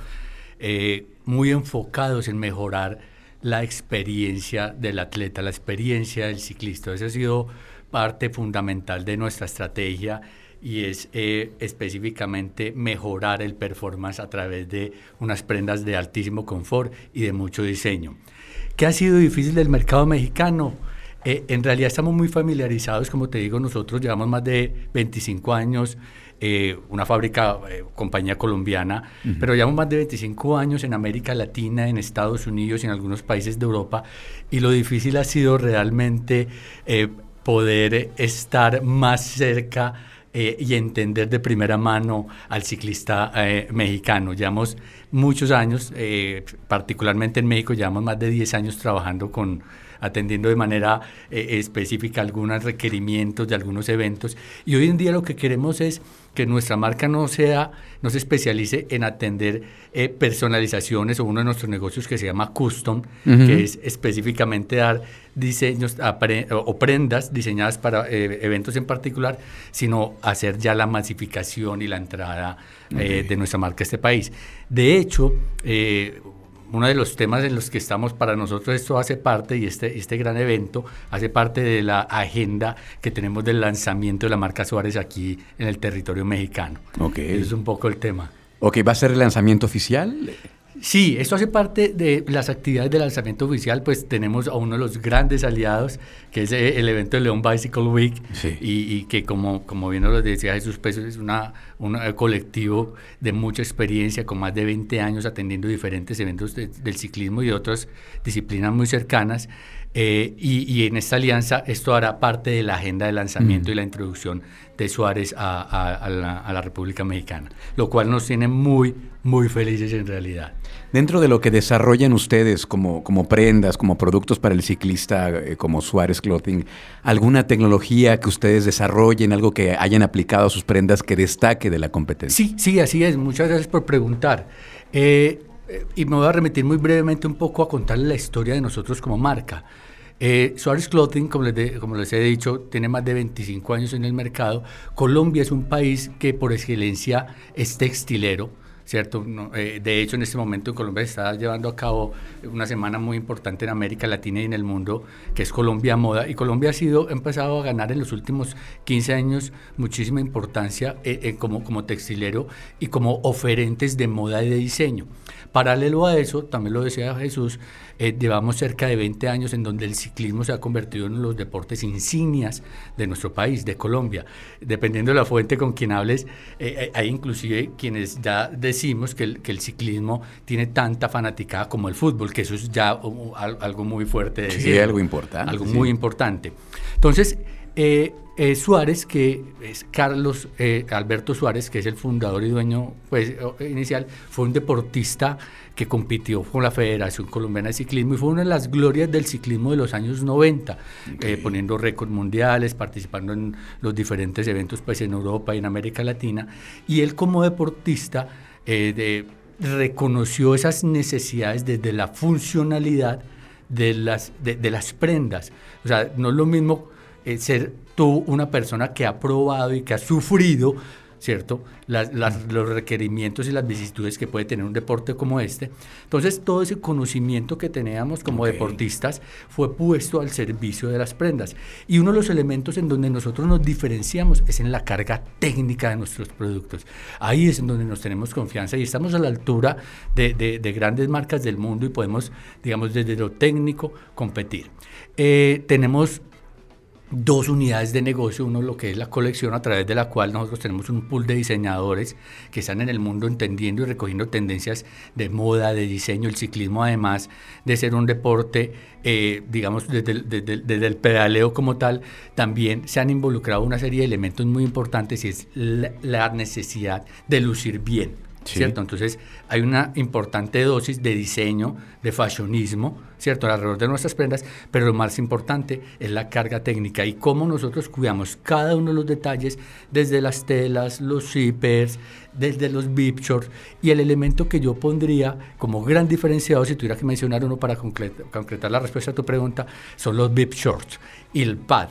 eh, 0.59 1.07
muy 1.25 1.51
enfocados 1.51 2.29
en 2.29 2.37
mejorar 2.37 2.99
la 3.41 3.63
experiencia 3.63 4.69
del 4.69 4.99
atleta, 4.99 5.41
la 5.41 5.49
experiencia 5.49 6.27
del 6.27 6.39
ciclista. 6.39 6.93
Eso 6.93 7.05
ha 7.05 7.09
sido 7.09 7.47
parte 7.91 8.29
fundamental 8.29 9.03
de 9.03 9.17
nuestra 9.17 9.45
estrategia 9.45 10.21
y 10.61 10.85
es 10.85 11.09
eh, 11.13 11.51
específicamente 11.59 12.71
mejorar 12.75 13.41
el 13.41 13.55
performance 13.55 14.19
a 14.19 14.29
través 14.29 14.67
de 14.69 14.93
unas 15.19 15.43
prendas 15.43 15.85
de 15.85 15.95
altísimo 15.95 16.45
confort 16.45 16.93
y 17.13 17.21
de 17.21 17.33
mucho 17.33 17.63
diseño. 17.63 18.15
¿Qué 18.75 18.85
ha 18.85 18.93
sido 18.93 19.17
difícil 19.17 19.55
del 19.55 19.69
mercado 19.69 20.05
mexicano? 20.05 20.73
Eh, 21.25 21.43
en 21.49 21.63
realidad 21.63 21.87
estamos 21.87 22.13
muy 22.13 22.29
familiarizados, 22.29 23.09
como 23.09 23.29
te 23.29 23.39
digo, 23.39 23.59
nosotros 23.59 23.99
llevamos 23.99 24.27
más 24.27 24.43
de 24.43 24.87
25 24.93 25.53
años, 25.53 25.97
eh, 26.39 26.79
una 26.87 27.05
fábrica, 27.05 27.59
eh, 27.69 27.83
compañía 27.93 28.37
colombiana, 28.37 29.03
pero 29.37 29.53
llevamos 29.53 29.75
más 29.75 29.89
de 29.89 29.97
25 29.97 30.57
años 30.57 30.85
en 30.85 30.93
América 30.93 31.35
Latina, 31.35 31.89
en 31.89 31.97
Estados 31.97 32.47
Unidos 32.47 32.83
y 32.83 32.87
en 32.87 32.93
algunos 32.93 33.21
países 33.21 33.59
de 33.59 33.65
Europa, 33.65 34.03
y 34.49 34.61
lo 34.61 34.71
difícil 34.71 35.17
ha 35.17 35.25
sido 35.25 35.57
realmente 35.57 36.47
poder 37.43 38.11
estar 38.15 38.81
más 38.81 39.25
cerca 39.25 39.93
y 40.33 40.75
entender 40.75 41.29
de 41.29 41.39
primera 41.39 41.77
mano 41.77 42.27
al 42.49 42.63
ciclista 42.63 43.31
mexicano. 43.71 44.33
Llevamos 44.33 44.77
muchos 45.11 45.51
años, 45.51 45.91
eh, 45.95 46.45
particularmente 46.67 47.39
en 47.39 47.47
México, 47.47 47.73
llevamos 47.73 48.03
más 48.03 48.19
de 48.19 48.29
10 48.29 48.53
años 48.53 48.77
trabajando 48.77 49.31
con 49.31 49.63
atendiendo 49.99 50.49
de 50.49 50.55
manera 50.55 51.01
eh, 51.31 51.59
específica 51.59 52.21
algunos 52.21 52.63
requerimientos 52.63 53.47
de 53.47 53.55
algunos 53.55 53.89
eventos. 53.89 54.37
Y 54.65 54.75
hoy 54.75 54.87
en 54.87 54.97
día 54.97 55.11
lo 55.11 55.23
que 55.23 55.35
queremos 55.35 55.81
es 55.81 56.01
que 56.33 56.45
nuestra 56.45 56.77
marca 56.77 57.07
no 57.07 57.27
sea 57.27 57.71
no 58.01 58.09
se 58.09 58.17
especialice 58.19 58.87
en 58.91 59.03
atender 59.03 59.63
eh, 59.93 60.09
personalizaciones 60.09 61.19
o 61.19 61.25
uno 61.25 61.39
de 61.41 61.45
nuestros 61.45 61.69
negocios 61.69 62.07
que 62.07 62.17
se 62.17 62.27
llama 62.27 62.53
custom 62.53 63.01
que 63.25 63.63
es 63.63 63.79
específicamente 63.83 64.77
dar 64.77 65.01
diseños 65.33 65.97
o 66.51 66.79
prendas 66.79 67.33
diseñadas 67.33 67.77
para 67.77 68.07
eventos 68.07 68.75
en 68.75 68.85
particular 68.85 69.37
sino 69.71 70.13
hacer 70.21 70.59
ya 70.59 70.75
la 70.75 70.85
masificación 70.85 71.81
y 71.81 71.87
la 71.87 71.97
entrada 71.97 72.57
de 72.89 73.35
nuestra 73.35 73.57
marca 73.57 73.83
a 73.83 73.85
este 73.85 73.97
país. 73.97 74.31
De 74.69 74.97
hecho, 74.97 75.33
eh, 75.63 76.21
uno 76.71 76.87
de 76.87 76.95
los 76.95 77.15
temas 77.15 77.43
en 77.43 77.55
los 77.55 77.69
que 77.69 77.77
estamos 77.77 78.13
para 78.13 78.35
nosotros, 78.35 78.75
esto 78.75 78.97
hace 78.97 79.17
parte, 79.17 79.57
y 79.57 79.65
este, 79.65 79.97
este 79.97 80.17
gran 80.17 80.37
evento 80.37 80.85
hace 81.11 81.29
parte 81.29 81.61
de 81.61 81.81
la 81.81 82.01
agenda 82.01 82.75
que 83.01 83.11
tenemos 83.11 83.43
del 83.43 83.61
lanzamiento 83.61 84.25
de 84.25 84.31
la 84.31 84.37
marca 84.37 84.65
Suárez 84.65 84.97
aquí 84.97 85.39
en 85.57 85.67
el 85.67 85.79
territorio 85.79 86.25
mexicano. 86.25 86.79
Ok. 86.99 87.19
es 87.19 87.51
un 87.51 87.63
poco 87.63 87.87
el 87.87 87.97
tema. 87.97 88.31
Ok, 88.59 88.79
¿va 88.87 88.91
a 88.91 88.95
ser 88.95 89.11
el 89.11 89.19
lanzamiento 89.19 89.65
oficial? 89.65 90.31
Sí, 90.81 91.17
esto 91.19 91.35
hace 91.35 91.47
parte 91.47 91.89
de 91.89 92.23
las 92.27 92.49
actividades 92.49 92.89
de 92.91 92.99
lanzamiento 92.99 93.45
oficial, 93.45 93.83
pues 93.83 94.07
tenemos 94.07 94.47
a 94.47 94.53
uno 94.53 94.75
de 94.75 94.79
los 94.79 95.01
grandes 95.01 95.43
aliados, 95.43 95.99
que 96.31 96.43
es 96.43 96.51
eh, 96.51 96.79
el 96.79 96.87
evento 96.87 97.17
de 97.17 97.21
León 97.21 97.41
Bicycle 97.41 97.83
Week, 97.83 98.13
y, 98.61 99.03
que 99.05 99.23
como, 99.23 99.65
como 99.65 99.89
bien 99.89 100.03
nos 100.03 100.23
decía 100.23 100.53
Jesús 100.53 100.77
Pesos, 100.77 101.03
es 101.03 101.17
una, 101.17 101.53
un 101.79 101.95
eh, 101.95 102.15
colectivo 102.15 102.93
de 103.19 103.33
mucha 103.33 103.61
experiencia, 103.61 104.25
con 104.25 104.39
más 104.39 104.53
de 104.53 104.65
20 104.65 105.01
años 105.01 105.25
atendiendo 105.25 105.67
diferentes 105.67 106.19
eventos 106.19 106.55
del 106.55 106.95
ciclismo 106.95 107.43
y 107.43 107.47
de 107.47 107.53
otras 107.53 107.87
disciplinas 108.23 108.73
muy 108.73 108.87
cercanas. 108.87 109.49
Eh, 109.95 110.35
y, 110.37 110.85
en 110.85 110.97
esta 110.97 111.15
alianza 111.15 111.63
esto 111.65 111.95
hará 111.95 112.19
parte 112.19 112.51
de 112.51 112.61
la 112.61 112.75
agenda 112.75 113.07
de 113.07 113.11
lanzamiento 113.11 113.69
mm. 113.69 113.71
y 113.71 113.75
la 113.75 113.81
introducción 113.81 114.43
de 114.77 114.87
Suárez 114.87 115.33
a, 115.35 116.07
la, 116.09 116.61
República 116.61 117.03
Mexicana, 117.03 117.49
lo 117.75 117.89
cual 117.89 118.09
nos 118.09 118.27
tiene 118.27 118.47
muy, 118.47 118.93
muy 119.23 119.49
felices 119.49 119.91
en 119.93 120.05
realidad. 120.05 120.53
Dentro 120.93 121.19
de 121.19 121.27
lo 121.27 121.41
que 121.41 121.49
desarrollan 121.49 122.13
ustedes 122.13 122.67
como, 122.67 123.03
como 123.03 123.27
prendas, 123.27 123.77
como 123.77 123.97
productos 123.97 124.37
para 124.37 124.53
el 124.53 124.61
ciclista, 124.61 125.29
eh, 125.29 125.57
como 125.57 125.81
Suárez 125.81 126.21
Clothing, 126.21 126.65
¿alguna 127.01 127.47
tecnología 127.47 128.19
que 128.19 128.29
ustedes 128.29 128.65
desarrollen, 128.65 129.33
algo 129.33 129.55
que 129.55 129.75
hayan 129.77 130.03
aplicado 130.03 130.47
a 130.47 130.49
sus 130.51 130.63
prendas 130.63 131.01
que 131.01 131.15
destaque 131.15 131.71
de 131.71 131.79
la 131.79 131.89
competencia? 131.89 132.45
Sí, 132.45 132.55
sí, 132.59 132.79
así 132.79 133.03
es. 133.03 133.17
Muchas 133.17 133.47
gracias 133.47 133.67
por 133.67 133.85
preguntar. 133.85 134.47
Eh, 134.93 135.41
eh, 135.69 135.85
y 135.95 136.05
me 136.05 136.15
voy 136.15 136.27
a 136.27 136.31
remitir 136.31 136.65
muy 136.65 136.77
brevemente 136.77 137.27
un 137.27 137.35
poco 137.35 137.61
a 137.61 137.69
contarles 137.69 138.07
la 138.07 138.15
historia 138.15 138.53
de 138.55 138.61
nosotros 138.61 139.01
como 139.01 139.17
marca. 139.17 139.63
Eh, 140.19 140.53
Suárez 140.57 140.89
Clothing, 140.89 141.27
como 141.27 141.45
les, 141.45 141.79
como 141.79 141.95
les, 141.95 142.11
he 142.11 142.19
dicho, 142.19 142.61
tiene 142.71 142.89
más 142.89 143.05
de 143.05 143.13
25 143.13 143.73
años 143.73 143.93
en 143.93 144.03
el 144.03 144.13
mercado. 144.13 144.63
Colombia 144.95 145.41
es 145.43 145.51
un 145.51 145.63
país 145.65 146.11
que 146.19 146.33
por 146.33 146.51
excelencia 146.51 147.27
es 147.55 147.77
textilero. 147.77 148.49
¿cierto? 148.89 149.23
Eh, 149.53 149.79
de 149.83 150.01
hecho, 150.01 150.15
en 150.15 150.23
este 150.23 150.35
momento 150.35 150.71
en 150.71 150.75
Colombia 150.75 151.03
se 151.03 151.11
está 151.11 151.35
llevando 151.35 151.69
a 151.69 151.75
cabo 151.75 152.11
una 152.51 152.65
semana 152.65 152.97
muy 152.97 153.17
importante 153.17 153.65
en 153.65 153.69
América 153.69 154.07
Latina 154.07 154.41
y 154.41 154.45
en 154.45 154.53
el 154.53 154.63
mundo, 154.63 155.03
que 155.35 155.43
es 155.43 155.53
Colombia 155.53 155.95
Moda. 155.95 156.27
Y 156.27 156.33
Colombia 156.33 156.71
ha 156.71 156.73
sido, 156.73 157.07
ha 157.07 157.11
empezado 157.11 157.59
a 157.59 157.63
ganar 157.63 157.91
en 157.91 157.99
los 157.99 158.11
últimos 158.13 158.57
15 158.85 159.13
años 159.13 159.53
muchísima 159.77 160.21
importancia 160.21 160.95
eh, 161.03 161.19
eh, 161.21 161.35
como, 161.35 161.63
como 161.63 161.85
textilero 161.85 162.47
y 162.79 162.87
como 162.87 163.19
oferentes 163.21 163.95
de 163.95 164.07
moda 164.07 164.43
y 164.43 164.49
de 164.49 164.55
diseño. 164.55 165.05
Paralelo 165.51 166.05
a 166.05 166.17
eso, 166.17 166.43
también 166.43 166.73
lo 166.73 166.83
decía 166.83 167.15
Jesús, 167.15 167.59
eh, 167.97 168.15
llevamos 168.17 168.55
cerca 168.55 168.87
de 168.87 168.95
20 168.95 169.27
años 169.27 169.53
en 169.53 169.63
donde 169.63 169.85
el 169.85 169.95
ciclismo 169.95 170.43
se 170.43 170.53
ha 170.53 170.59
convertido 170.59 171.07
en 171.07 171.21
los 171.21 171.35
deportes 171.35 171.83
insignias 171.83 172.63
de 172.97 173.07
nuestro 173.07 173.33
país, 173.33 173.65
de 173.65 173.75
Colombia. 173.75 174.25
Dependiendo 174.61 175.11
de 175.11 175.15
la 175.15 175.25
fuente 175.25 175.57
con 175.57 175.73
quien 175.73 175.91
hables, 175.91 176.25
eh, 176.59 176.75
eh, 176.77 176.91
hay 176.93 177.07
inclusive 177.07 177.71
quienes 177.77 178.21
ya 178.21 178.47
decimos 178.47 179.15
que 179.15 179.23
el, 179.23 179.41
que 179.41 179.51
el, 179.51 179.59
ciclismo 179.59 180.21
tiene 180.45 180.67
tanta 180.67 181.09
fanaticada 181.09 181.67
como 181.67 181.89
el 181.89 181.95
fútbol, 181.95 182.31
que 182.31 182.41
eso 182.41 182.55
es 182.55 182.69
ya 182.69 182.95
uh, 182.95 183.33
algo 183.35 183.83
muy 183.83 184.05
fuerte. 184.05 184.43
De 184.43 184.51
sí, 184.51 184.77
algo 184.77 184.99
importante. 184.99 185.49
Algo 185.49 185.65
muy 185.65 185.89
importante. 185.89 186.53
Entonces, 186.95 187.37
eh, 187.75 188.13
eh, 188.37 188.55
Suárez, 188.55 189.05
que 189.05 189.43
es 189.61 189.85
Carlos 189.91 190.47
eh, 190.57 190.85
Alberto 190.91 191.33
Suárez, 191.33 191.69
que 191.69 191.79
es 191.79 191.85
el 191.85 191.95
fundador 191.95 192.43
y 192.43 192.49
dueño 192.49 192.93
pues, 193.09 193.33
inicial, 193.59 194.07
fue 194.29 194.45
un 194.45 194.53
deportista 194.53 195.37
que 195.75 195.87
compitió 195.87 196.43
con 196.43 196.63
la 196.63 196.71
Federación 196.71 197.27
Colombiana 197.27 197.67
de 197.67 197.73
Ciclismo 197.73 198.13
y 198.13 198.17
fue 198.17 198.29
una 198.29 198.43
de 198.43 198.49
las 198.49 198.71
glorias 198.71 199.11
del 199.11 199.25
ciclismo 199.25 199.71
de 199.71 199.77
los 199.77 199.93
años 199.93 200.23
90, 200.23 200.77
poniendo 201.41 201.77
récords 201.77 202.11
mundiales, 202.11 202.73
participando 202.73 203.31
en 203.33 203.55
los 203.81 203.95
diferentes 203.95 204.45
eventos 204.47 204.81
pues, 204.81 205.01
en 205.01 205.13
Europa 205.13 205.55
y 205.55 205.59
en 205.59 205.65
América 205.65 206.03
Latina. 206.03 206.47
Y 206.87 207.01
él 207.01 207.15
como 207.15 207.43
deportista 207.43 208.27
de, 208.65 209.25
reconoció 209.59 210.53
esas 210.53 210.83
necesidades 210.83 211.65
desde 211.65 211.93
la 211.93 212.09
funcionalidad 212.09 213.21
de 213.69 213.93
las, 213.93 214.33
de, 214.43 214.55
de 214.55 214.71
las 214.71 214.91
prendas. 214.93 215.53
O 215.85 215.87
sea, 215.87 216.11
no 216.17 216.29
es 216.29 216.35
lo 216.35 216.45
mismo 216.45 216.89
eh, 217.25 217.37
ser 217.37 217.73
tú 217.95 218.23
una 218.27 218.49
persona 218.49 218.93
que 218.93 219.05
ha 219.05 219.19
probado 219.19 219.73
y 219.73 219.81
que 219.81 219.93
ha 219.93 219.97
sufrido, 219.97 220.75
¿cierto? 221.19 221.63
los 221.87 222.69
requerimientos 222.69 223.47
y 223.47 223.51
las 223.51 223.65
vicisitudes 223.65 224.17
que 224.17 224.27
puede 224.27 224.45
tener 224.45 224.63
un 224.63 224.73
deporte 224.73 225.15
como 225.15 225.39
este. 225.39 225.71
Entonces, 226.03 226.41
todo 226.45 226.61
ese 226.61 226.79
conocimiento 226.79 227.57
que 227.57 227.67
teníamos 227.67 228.23
como 228.23 228.45
deportistas 228.45 229.21
fue 229.49 229.75
puesto 229.75 230.21
al 230.21 230.29
servicio 230.29 230.89
de 230.89 230.99
las 230.99 231.13
prendas. 231.13 231.55
Y 231.87 231.97
uno 231.97 232.11
de 232.11 232.17
los 232.17 232.29
elementos 232.29 232.77
en 232.77 232.87
donde 232.87 233.09
nosotros 233.09 233.47
nos 233.47 233.61
diferenciamos 233.61 234.43
es 234.47 234.59
en 234.59 234.71
la 234.71 234.85
carga 234.85 235.23
técnica 235.39 235.89
de 235.89 235.95
nuestros 235.95 236.29
productos. 236.29 236.85
Ahí 237.19 237.47
es 237.47 237.59
en 237.59 237.67
donde 237.67 237.85
nos 237.85 238.01
tenemos 238.01 238.33
confianza 238.33 238.77
y 238.77 238.83
estamos 238.83 239.13
a 239.15 239.19
la 239.19 239.27
altura 239.27 239.77
de, 240.15 240.33
de, 240.33 240.71
grandes 240.71 241.09
marcas 241.09 241.43
del 241.43 241.57
mundo 241.57 241.85
y 241.87 241.89
podemos, 241.89 242.31
digamos, 242.63 242.93
desde 242.93 243.15
lo 243.15 243.31
técnico 243.31 243.91
competir. 244.13 244.67
Eh, 245.17 245.63
tenemos 245.67 246.21
dos 247.11 247.49
unidades 247.49 247.93
de 247.93 248.01
negocio, 248.01 248.45
uno 248.45 248.61
lo 248.61 248.77
que 248.77 248.91
es 248.91 248.97
la 248.97 249.09
colección 249.09 249.53
a 249.53 249.61
través 249.61 249.87
de 249.87 249.95
la 249.95 250.09
cual 250.09 250.31
nosotros 250.31 250.59
tenemos 250.59 250.89
un 250.89 251.07
pool 251.07 251.25
de 251.25 251.35
diseñadores 251.35 252.15
que 252.51 252.59
están 252.59 252.81
en 252.81 252.89
el 252.89 252.99
mundo 252.99 253.27
entendiendo 253.27 253.81
y 253.81 253.85
recogiendo 253.85 254.27
tendencias 254.27 254.85
de 255.15 255.29
moda, 255.29 255.73
de 255.73 255.87
diseño, 255.87 256.29
el 256.29 256.35
ciclismo 256.35 256.83
además 256.83 257.29
de 257.65 257.77
ser 257.77 257.95
un 257.95 258.05
deporte, 258.05 258.73
eh, 259.03 259.43
digamos, 259.49 259.87
desde, 259.87 260.85
el 260.87 260.97
pedaleo 260.97 261.53
como 261.53 261.77
tal, 261.77 262.01
también 262.35 262.87
se 262.87 262.99
han 262.99 263.09
involucrado 263.09 263.63
una 263.63 263.79
serie 263.79 264.01
de 264.01 264.05
elementos 264.05 264.45
muy 264.45 264.63
importantes 264.63 265.25
y 265.25 265.29
es 265.29 265.47
la 265.55 266.29
necesidad 266.29 267.05
de 267.27 267.39
lucir 267.39 267.79
bien 267.79 268.28
¿cierto? 268.45 268.81
Entonces 268.81 269.19
hay 269.47 269.61
una 269.61 269.91
importante 269.95 270.63
dosis 270.63 271.01
de 271.01 271.13
diseño, 271.15 271.75
de 272.01 272.11
fashionismo, 272.11 272.97
¿cierto? 273.17 273.47
Alrededor 273.47 273.77
de 273.77 273.87
nuestras 273.87 274.15
prendas, 274.15 274.45
pero 274.71 274.85
lo 274.85 274.93
más 274.93 275.19
importante 275.19 275.81
es 275.99 276.11
la 276.11 276.29
carga 276.29 276.63
técnica 276.63 277.05
y 277.05 277.13
cómo 277.13 277.45
nosotros 277.45 277.89
cuidamos 277.89 278.37
cada 278.41 278.75
uno 278.75 278.87
de 278.87 278.95
los 278.95 279.05
detalles, 279.05 279.59
desde 279.91 280.21
las 280.21 280.45
telas, 280.45 281.01
los 281.01 281.31
zippers, 281.31 281.99
desde 282.33 282.69
los 282.69 282.93
bib 282.93 283.19
shorts 283.19 283.49
y 283.81 283.89
el 283.89 283.99
elemento 283.99 284.47
que 284.47 284.59
yo 284.59 284.75
pondría 284.75 285.37
como 285.57 285.83
gran 285.83 286.07
diferenciador, 286.07 286.65
si 286.65 286.75
tuviera 286.75 286.95
que 286.95 287.05
mencionar 287.05 287.43
uno 287.43 287.57
para 287.57 287.75
concretar 287.75 288.71
la 288.71 288.79
respuesta 288.79 289.11
a 289.11 289.15
tu 289.15 289.25
pregunta, 289.25 289.65
son 289.95 290.15
los 290.15 290.33
bib 290.33 290.53
shorts 290.53 290.99
y 291.33 291.41
el 291.41 291.57
pad 291.57 291.89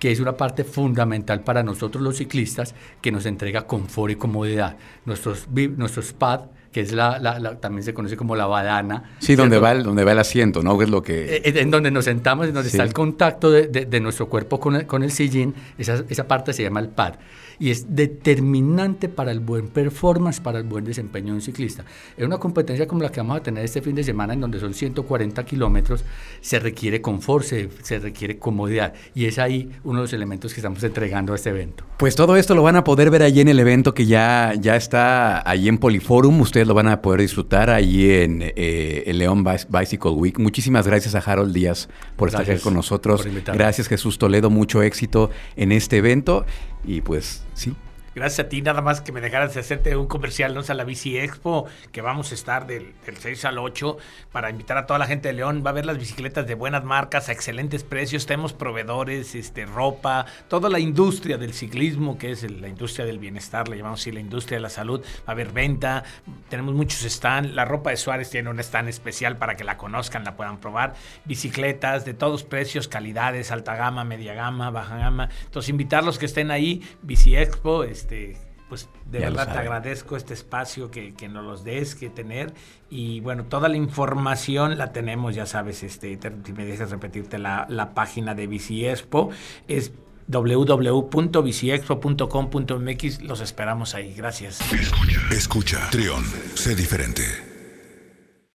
que 0.00 0.10
es 0.10 0.18
una 0.18 0.36
parte 0.36 0.64
fundamental 0.64 1.44
para 1.44 1.62
nosotros 1.62 2.02
los 2.02 2.16
ciclistas, 2.16 2.74
que 3.00 3.12
nos 3.12 3.26
entrega 3.26 3.66
confort 3.68 4.12
y 4.12 4.16
comodidad. 4.16 4.76
Nuestros, 5.04 5.46
nuestros 5.76 6.12
pad 6.12 6.40
que 6.72 6.80
es 6.80 6.92
la, 6.92 7.58
también 7.60 7.82
se 7.82 7.92
conoce 7.92 8.16
como 8.16 8.36
la 8.36 8.46
badana. 8.46 9.16
Sí, 9.18 9.34
donde 9.34 9.58
va, 9.58 9.72
el, 9.72 9.82
donde 9.82 10.04
va 10.04 10.12
el 10.12 10.20
asiento, 10.20 10.62
¿no? 10.62 10.80
Es 10.80 10.88
lo 10.88 11.02
que... 11.02 11.36
Eh, 11.36 11.42
eh, 11.44 11.52
en 11.56 11.70
donde 11.70 11.90
nos 11.90 12.04
sentamos, 12.04 12.46
en 12.46 12.54
donde 12.54 12.68
está 12.68 12.84
el 12.84 12.92
contacto 12.92 13.50
de, 13.50 13.66
de, 13.66 14.00
nuestro 14.00 14.28
cuerpo 14.28 14.60
con 14.60 14.76
el, 14.76 14.86
con 14.86 15.02
el 15.02 15.10
sillín, 15.10 15.52
esa, 15.78 16.04
esa 16.08 16.28
parte 16.28 16.52
se 16.52 16.62
llama 16.62 16.80
el 16.80 16.88
pad 16.88 17.14
y 17.60 17.70
es 17.70 17.94
determinante 17.94 19.08
para 19.08 19.30
el 19.30 19.38
buen 19.38 19.68
performance, 19.68 20.40
para 20.40 20.58
el 20.58 20.64
buen 20.64 20.84
desempeño 20.84 21.28
de 21.28 21.34
un 21.34 21.42
ciclista. 21.42 21.84
En 22.16 22.26
una 22.26 22.38
competencia 22.38 22.88
como 22.88 23.02
la 23.02 23.12
que 23.12 23.20
vamos 23.20 23.36
a 23.36 23.42
tener 23.42 23.64
este 23.64 23.82
fin 23.82 23.94
de 23.94 24.02
semana, 24.02 24.32
en 24.32 24.40
donde 24.40 24.58
son 24.58 24.74
140 24.74 25.44
kilómetros, 25.44 26.04
se 26.40 26.58
requiere 26.58 27.02
confort, 27.02 27.44
se, 27.44 27.68
se 27.82 27.98
requiere 27.98 28.38
comodidad 28.38 28.94
y 29.14 29.26
es 29.26 29.38
ahí 29.38 29.70
uno 29.84 29.98
de 29.98 30.04
los 30.04 30.12
elementos 30.14 30.54
que 30.54 30.60
estamos 30.60 30.82
entregando 30.82 31.34
a 31.34 31.36
este 31.36 31.50
evento. 31.50 31.84
Pues 32.00 32.16
todo 32.16 32.36
esto 32.36 32.54
lo 32.54 32.62
van 32.62 32.76
a 32.76 32.82
poder 32.82 33.10
ver 33.10 33.22
allí 33.22 33.42
en 33.42 33.48
el 33.48 33.60
evento 33.60 33.92
que 33.92 34.06
ya, 34.06 34.54
ya 34.58 34.74
está 34.74 35.46
allí 35.46 35.68
en 35.68 35.76
Poliforum. 35.76 36.40
Ustedes 36.40 36.66
lo 36.66 36.72
van 36.72 36.88
a 36.88 37.02
poder 37.02 37.20
disfrutar 37.20 37.68
allí 37.68 38.10
en 38.10 38.40
eh, 38.40 39.02
el 39.04 39.18
León 39.18 39.44
Bicycle 39.44 40.12
Week. 40.12 40.38
Muchísimas 40.38 40.86
gracias 40.86 41.14
a 41.14 41.18
Harold 41.18 41.52
Díaz 41.52 41.90
por 42.16 42.28
estar 42.28 42.50
aquí 42.50 42.58
con 42.62 42.72
nosotros. 42.72 43.28
Gracias 43.52 43.86
Jesús 43.86 44.16
Toledo, 44.16 44.48
mucho 44.48 44.80
éxito 44.80 45.28
en 45.56 45.72
este 45.72 45.98
evento. 45.98 46.46
Y 46.86 47.02
pues 47.02 47.44
sí, 47.52 47.74
Gracias 48.12 48.46
a 48.46 48.48
ti, 48.48 48.60
nada 48.60 48.82
más 48.82 49.00
que 49.00 49.12
me 49.12 49.20
dejaras 49.20 49.54
de 49.54 49.60
hacerte 49.60 49.94
un 49.94 50.08
comercial, 50.08 50.52
¿no? 50.52 50.62
a 50.68 50.74
la 50.74 50.82
Bici 50.82 51.16
Expo, 51.16 51.66
que 51.92 52.02
vamos 52.02 52.32
a 52.32 52.34
estar 52.34 52.66
del, 52.66 52.92
6 53.06 53.44
al 53.44 53.58
8 53.58 53.98
para 54.32 54.50
invitar 54.50 54.76
a 54.78 54.86
toda 54.86 54.98
la 54.98 55.06
gente 55.06 55.28
de 55.28 55.34
León. 55.34 55.62
Va 55.64 55.70
a 55.70 55.72
ver 55.72 55.86
las 55.86 55.96
bicicletas 55.96 56.44
de 56.46 56.54
buenas 56.54 56.82
marcas, 56.82 57.28
a 57.28 57.32
excelentes 57.32 57.84
precios. 57.84 58.26
Tenemos 58.26 58.52
proveedores, 58.52 59.36
este, 59.36 59.64
ropa, 59.64 60.26
toda 60.48 60.68
la 60.68 60.80
industria 60.80 61.38
del 61.38 61.54
ciclismo, 61.54 62.18
que 62.18 62.32
es 62.32 62.42
la 62.50 62.66
industria 62.66 63.06
del 63.06 63.20
bienestar, 63.20 63.68
le 63.68 63.76
llamamos 63.76 64.00
así, 64.00 64.10
la 64.10 64.18
industria 64.18 64.58
de 64.58 64.62
la 64.62 64.70
salud. 64.70 65.00
Va 65.00 65.28
a 65.28 65.30
haber 65.32 65.52
venta, 65.52 66.02
tenemos 66.48 66.74
muchos 66.74 67.00
stands. 67.02 67.54
La 67.54 67.64
ropa 67.64 67.90
de 67.90 67.96
Suárez 67.96 68.28
tiene 68.28 68.50
un 68.50 68.58
stand 68.58 68.88
especial 68.88 69.36
para 69.36 69.54
que 69.54 69.62
la 69.62 69.76
conozcan, 69.76 70.24
la 70.24 70.34
puedan 70.34 70.58
probar. 70.58 70.94
Bicicletas 71.26 72.04
de 72.04 72.14
todos 72.14 72.42
precios, 72.42 72.88
calidades, 72.88 73.52
alta 73.52 73.76
gama, 73.76 74.02
media 74.02 74.34
gama, 74.34 74.70
baja 74.70 74.96
gama. 74.96 75.28
Entonces, 75.44 75.68
invitarlos 75.68 76.18
que 76.18 76.26
estén 76.26 76.50
ahí, 76.50 76.82
Bici 77.02 77.36
Expo, 77.36 77.84
este, 78.00 78.36
pues 78.68 78.88
de 79.10 79.20
verdad 79.20 79.50
te 79.52 79.58
agradezco 79.58 80.16
este 80.16 80.34
espacio 80.34 80.90
que, 80.90 81.14
que, 81.14 81.28
nos 81.28 81.44
los 81.44 81.62
des, 81.64 81.94
que 81.94 82.10
tener. 82.10 82.52
Y 82.88 83.20
bueno, 83.20 83.44
toda 83.44 83.68
la 83.68 83.76
información 83.76 84.76
la 84.78 84.92
tenemos, 84.92 85.34
ya 85.34 85.44
sabes, 85.46 85.82
este, 85.82 86.18
si 86.44 86.52
me 86.52 86.64
dejas 86.64 86.90
repetirte 86.90 87.38
la, 87.38 87.66
la 87.68 87.94
página 87.94 88.34
de 88.34 88.46
Biciexpo, 88.46 89.30
es 89.68 89.92
www.biciexpo.com.mx. 90.28 93.22
Los 93.22 93.40
esperamos 93.40 93.94
ahí. 93.94 94.14
Gracias. 94.14 94.60
Escucha, 94.72 95.20
escucha. 95.32 95.88
Trión, 95.90 96.24
sé 96.54 96.76
diferente. 96.76 97.49